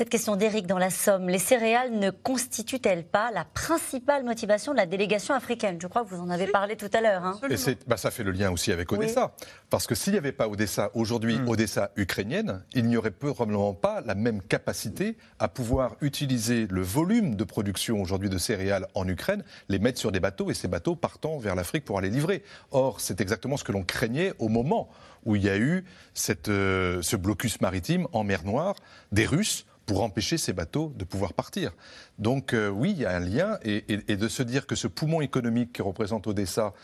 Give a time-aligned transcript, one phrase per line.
[0.00, 4.78] Cette question d'Éric dans la Somme, les céréales ne constituent-elles pas la principale motivation de
[4.78, 5.76] la délégation africaine?
[5.78, 7.22] Je crois que vous en avez parlé tout à l'heure.
[7.22, 7.38] Hein.
[7.50, 7.56] Et
[7.86, 9.34] bah, ça fait le lien aussi avec Odessa.
[9.68, 11.48] Parce que s'il n'y avait pas Odessa aujourd'hui, hmm.
[11.50, 17.36] Odessa ukrainienne, il n'y aurait probablement pas la même capacité à pouvoir utiliser le volume
[17.36, 20.96] de production aujourd'hui de céréales en Ukraine, les mettre sur des bateaux et ces bateaux
[20.96, 22.42] partant vers l'Afrique pour aller livrer.
[22.70, 24.88] Or, c'est exactement ce que l'on craignait au moment
[25.26, 28.76] où il y a eu cette, euh, ce blocus maritime en mer Noire
[29.12, 31.72] des Russes pour empêcher ces bateaux de pouvoir partir.
[32.20, 35.20] Donc euh, oui, il y a un lien, et, de se dire que ce poumon
[35.20, 36.74] économique qui représente Odessa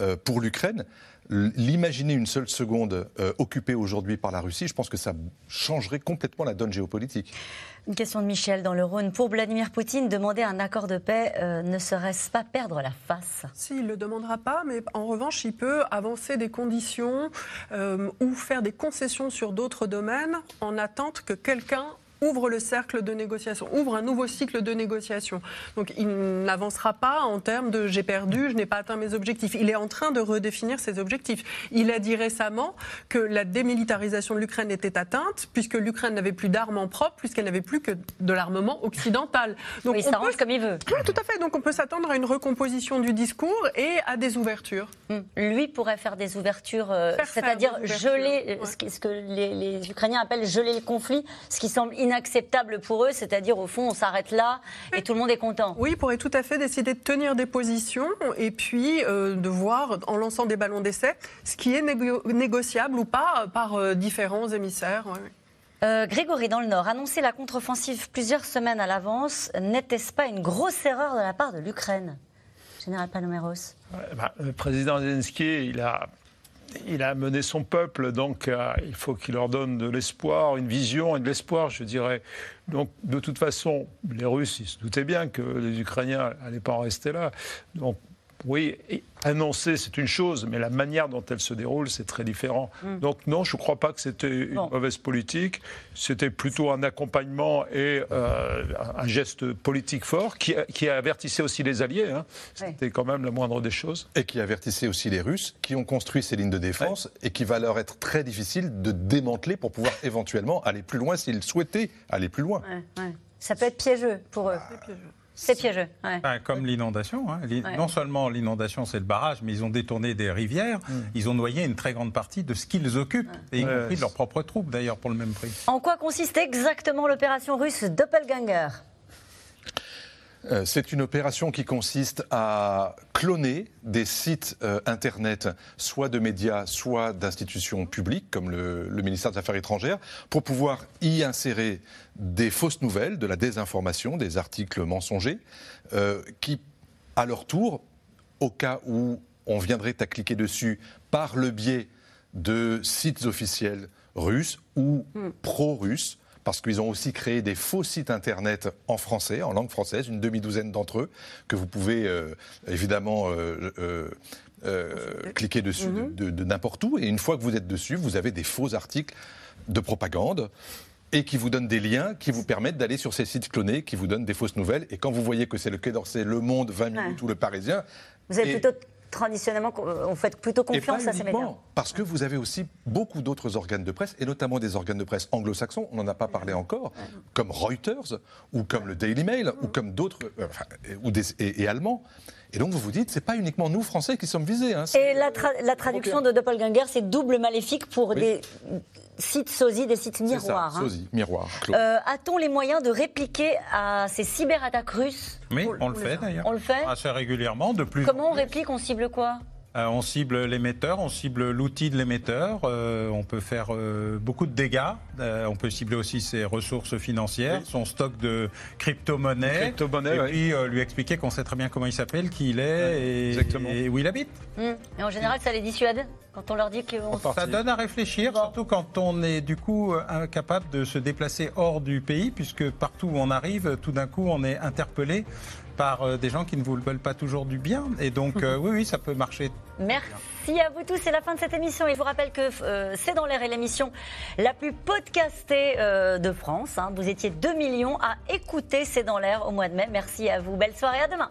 [0.00, 0.84] euh, pour l'Ukraine,
[1.30, 5.12] l'imaginer une seule seconde euh, occupée aujourd'hui par la Russie, je pense que ça
[5.46, 7.32] changerait complètement la donne géopolitique.
[7.86, 9.12] Une question de Michel dans le Rhône.
[9.12, 13.46] Pour Vladimir Poutine, demander un accord de paix ne serait-ce pas perdre la face?
[13.54, 17.30] Si, il ne le demandera pas, mais en revanche, il peut avancer des conditions
[17.72, 21.86] ou faire des concessions sur d'autres domaines en attente que quelqu'un
[22.22, 25.40] ouvre le cercle de négociation, ouvre un nouveau cycle de négociation.
[25.76, 29.54] Donc il n'avancera pas en termes de j'ai perdu, je n'ai pas atteint mes objectifs.
[29.54, 31.68] Il est en train de redéfinir ses objectifs.
[31.72, 32.74] Il a dit récemment
[33.08, 37.62] que la démilitarisation de l'Ukraine était atteinte puisque l'Ukraine n'avait plus d'armes propres, puisqu'elle n'avait
[37.62, 39.56] plus que de l'armement occidental.
[39.84, 40.78] Donc il s'arrange comme il veut.
[40.88, 41.38] Oui, tout à fait.
[41.38, 44.88] Donc on peut s'attendre à une recomposition du discours et à des ouvertures.
[45.08, 45.20] Hmm.
[45.36, 50.74] Lui pourrait faire des ouvertures, euh, c'est-à-dire geler ce que les, les, Ukrainiens appellent geler
[50.74, 54.60] le conflit, ce qui semble inacceptable pour eux, c'est-à-dire au fond on s'arrête là
[54.96, 55.74] et tout le monde est content.
[55.78, 59.48] Oui, il pourrait tout à fait décider de tenir des positions et puis euh, de
[59.48, 64.48] voir en lançant des ballons d'essai ce qui est négociable ou pas par euh, différents
[64.48, 65.04] émissaires.
[65.82, 70.40] Euh, Grégory, dans le Nord, annoncer la contre-offensive plusieurs semaines à l'avance, n'était-ce pas une
[70.40, 72.16] grosse erreur de la part de l'Ukraine?
[72.82, 73.74] Général Paloméros
[74.16, 76.08] bah, Le président Zelensky, il a
[76.86, 80.68] il a mené son peuple, donc euh, il faut qu'il leur donne de l'espoir, une
[80.68, 82.22] vision et de l'espoir, je dirais.
[82.68, 86.72] Donc, de toute façon, les Russes, ils se doutaient bien que les Ukrainiens n'allaient pas
[86.72, 87.30] en rester là.
[88.46, 88.78] Oui,
[89.24, 92.70] annoncer, c'est une chose, mais la manière dont elle se déroule, c'est très différent.
[92.82, 92.98] Mm.
[93.00, 95.60] Donc non, je ne crois pas que c'était une mauvaise politique.
[95.94, 98.64] C'était plutôt un accompagnement et euh,
[98.96, 102.10] un geste politique fort qui, qui, avertissait aussi les alliés.
[102.10, 102.24] Hein.
[102.54, 104.08] C'était quand même la moindre des choses.
[104.14, 107.44] Et qui avertissait aussi les Russes, qui ont construit ces lignes de défense et qui
[107.44, 111.90] va leur être très difficile de démanteler pour pouvoir éventuellement aller plus loin s'ils souhaitaient
[112.08, 112.62] aller plus loin.
[113.40, 114.58] Ça peut être piégeux pour eux.
[115.36, 115.86] C'est piégeux.
[116.44, 117.26] comme l'inondation.
[117.30, 117.40] Hein.
[117.76, 120.78] Non seulement l'inondation, c'est le barrage, mais ils ont détourné des rivières.
[120.88, 120.92] Mm.
[121.14, 124.00] Ils ont noyé une très grande partie de ce qu'ils occupent, et y compris de
[124.00, 125.52] leurs propres troupes, d'ailleurs, pour le même prix.
[125.66, 128.68] En quoi consiste exactement l'opération russe Doppelganger?
[130.64, 137.12] C'est une opération qui consiste à cloner des sites euh, Internet, soit de médias, soit
[137.12, 139.98] d'institutions publiques, comme le, ministère des Affaires étrangères,
[140.30, 141.80] pour pouvoir y insérer
[142.16, 145.38] des fausses nouvelles, de la désinformation, des articles mensongers,
[145.92, 146.60] euh, qui,
[147.16, 147.82] à leur tour,
[148.40, 150.78] au cas où on viendrait à cliquer dessus
[151.10, 151.88] par le biais
[152.34, 155.30] de sites officiels russes ou hmm.
[155.42, 160.06] pro-russes, parce qu'ils ont aussi créé des faux sites internet en français, en langue française,
[160.06, 161.10] une demi-douzaine d'entre eux,
[161.48, 162.36] que vous pouvez euh,
[162.68, 163.72] évidemment euh,
[164.64, 166.14] euh, cliquer dessus mhm.
[166.14, 167.00] de, n'importe où.
[167.00, 169.12] Et une fois que vous êtes dessus, vous avez des faux articles
[169.66, 170.48] de propagande
[171.10, 173.96] et qui vous donnent des liens qui vous permettent d'aller sur ces sites clonés, qui
[173.96, 174.86] vous donnent des fausses nouvelles.
[174.90, 177.34] Et quand vous voyez que c'est le Quai d'Orsay, Le Monde, 20 minutes ou Le
[177.34, 177.82] Parisien...
[178.28, 178.78] Vous êtes plutôt
[179.10, 181.54] traditionnellement, on fait plutôt confiance à ces médias.
[181.74, 185.04] Parce que vous avez aussi beaucoup d'autres organes de presse, et notamment des organes de
[185.04, 186.92] presse anglo-saxons, on n'en a pas parlé encore,
[187.34, 188.20] comme Reuters,
[188.52, 190.46] ou comme le Daily Mail, ou comme d'autres, euh,
[191.02, 192.02] ou des, et, allemands.
[192.52, 194.74] Et donc vous vous dites, c'est pas uniquement nous Français qui sommes visés.
[194.74, 195.30] Hein, et la,
[195.62, 198.40] la traduction de Doppelganger, c'est double maléfique pour des
[199.18, 200.40] sites sosie, des sites miroirs.
[200.72, 200.80] Ça, hein.
[200.80, 201.48] sosie, miroir.
[201.70, 206.46] Euh, a-t-on les moyens de répliquer à ces cyberattaques russes Oui, on, le fait d'ailleurs.
[206.46, 209.38] On le fait Assez régulièrement, de plus Comment on réplique On cible quoi
[209.76, 213.66] euh, on cible l'émetteur, on cible l'outil de l'émetteur, euh, on peut faire
[214.22, 218.48] beaucoup de dégâts, on peut cibler aussi ses ressources financières, son stock de
[218.78, 223.34] crypto-monnaies, et puis lui expliquer qu'on sait très bien comment il s'appelle, qui il est
[223.34, 224.30] et, où il habite.
[224.56, 224.62] Mmh.
[224.98, 226.96] Et en général, ça les dissuade Quand on leur dit que
[227.34, 231.80] ça donne à réfléchir, surtout quand on est du coup incapable de se déplacer hors
[231.80, 235.24] du pays, puisque partout où on arrive, tout d'un coup, on est interpellé
[235.78, 237.84] par euh, des gens qui ne vous veulent pas toujours du bien.
[238.00, 239.50] Et donc, euh, oui, oui, ça peut marcher.
[239.78, 240.98] Merci à vous tous.
[241.02, 241.86] C'est la fin de cette émission.
[241.86, 243.90] Et je vous rappelle que euh, C'est dans l'air est l'émission
[244.36, 246.76] la plus podcastée de France.
[246.76, 246.90] Hein.
[246.94, 249.88] Vous étiez 2 millions à écouter C'est dans l'air au mois de mai.
[249.90, 250.56] Merci à vous.
[250.56, 251.00] Belle soirée.
[251.00, 251.30] À demain.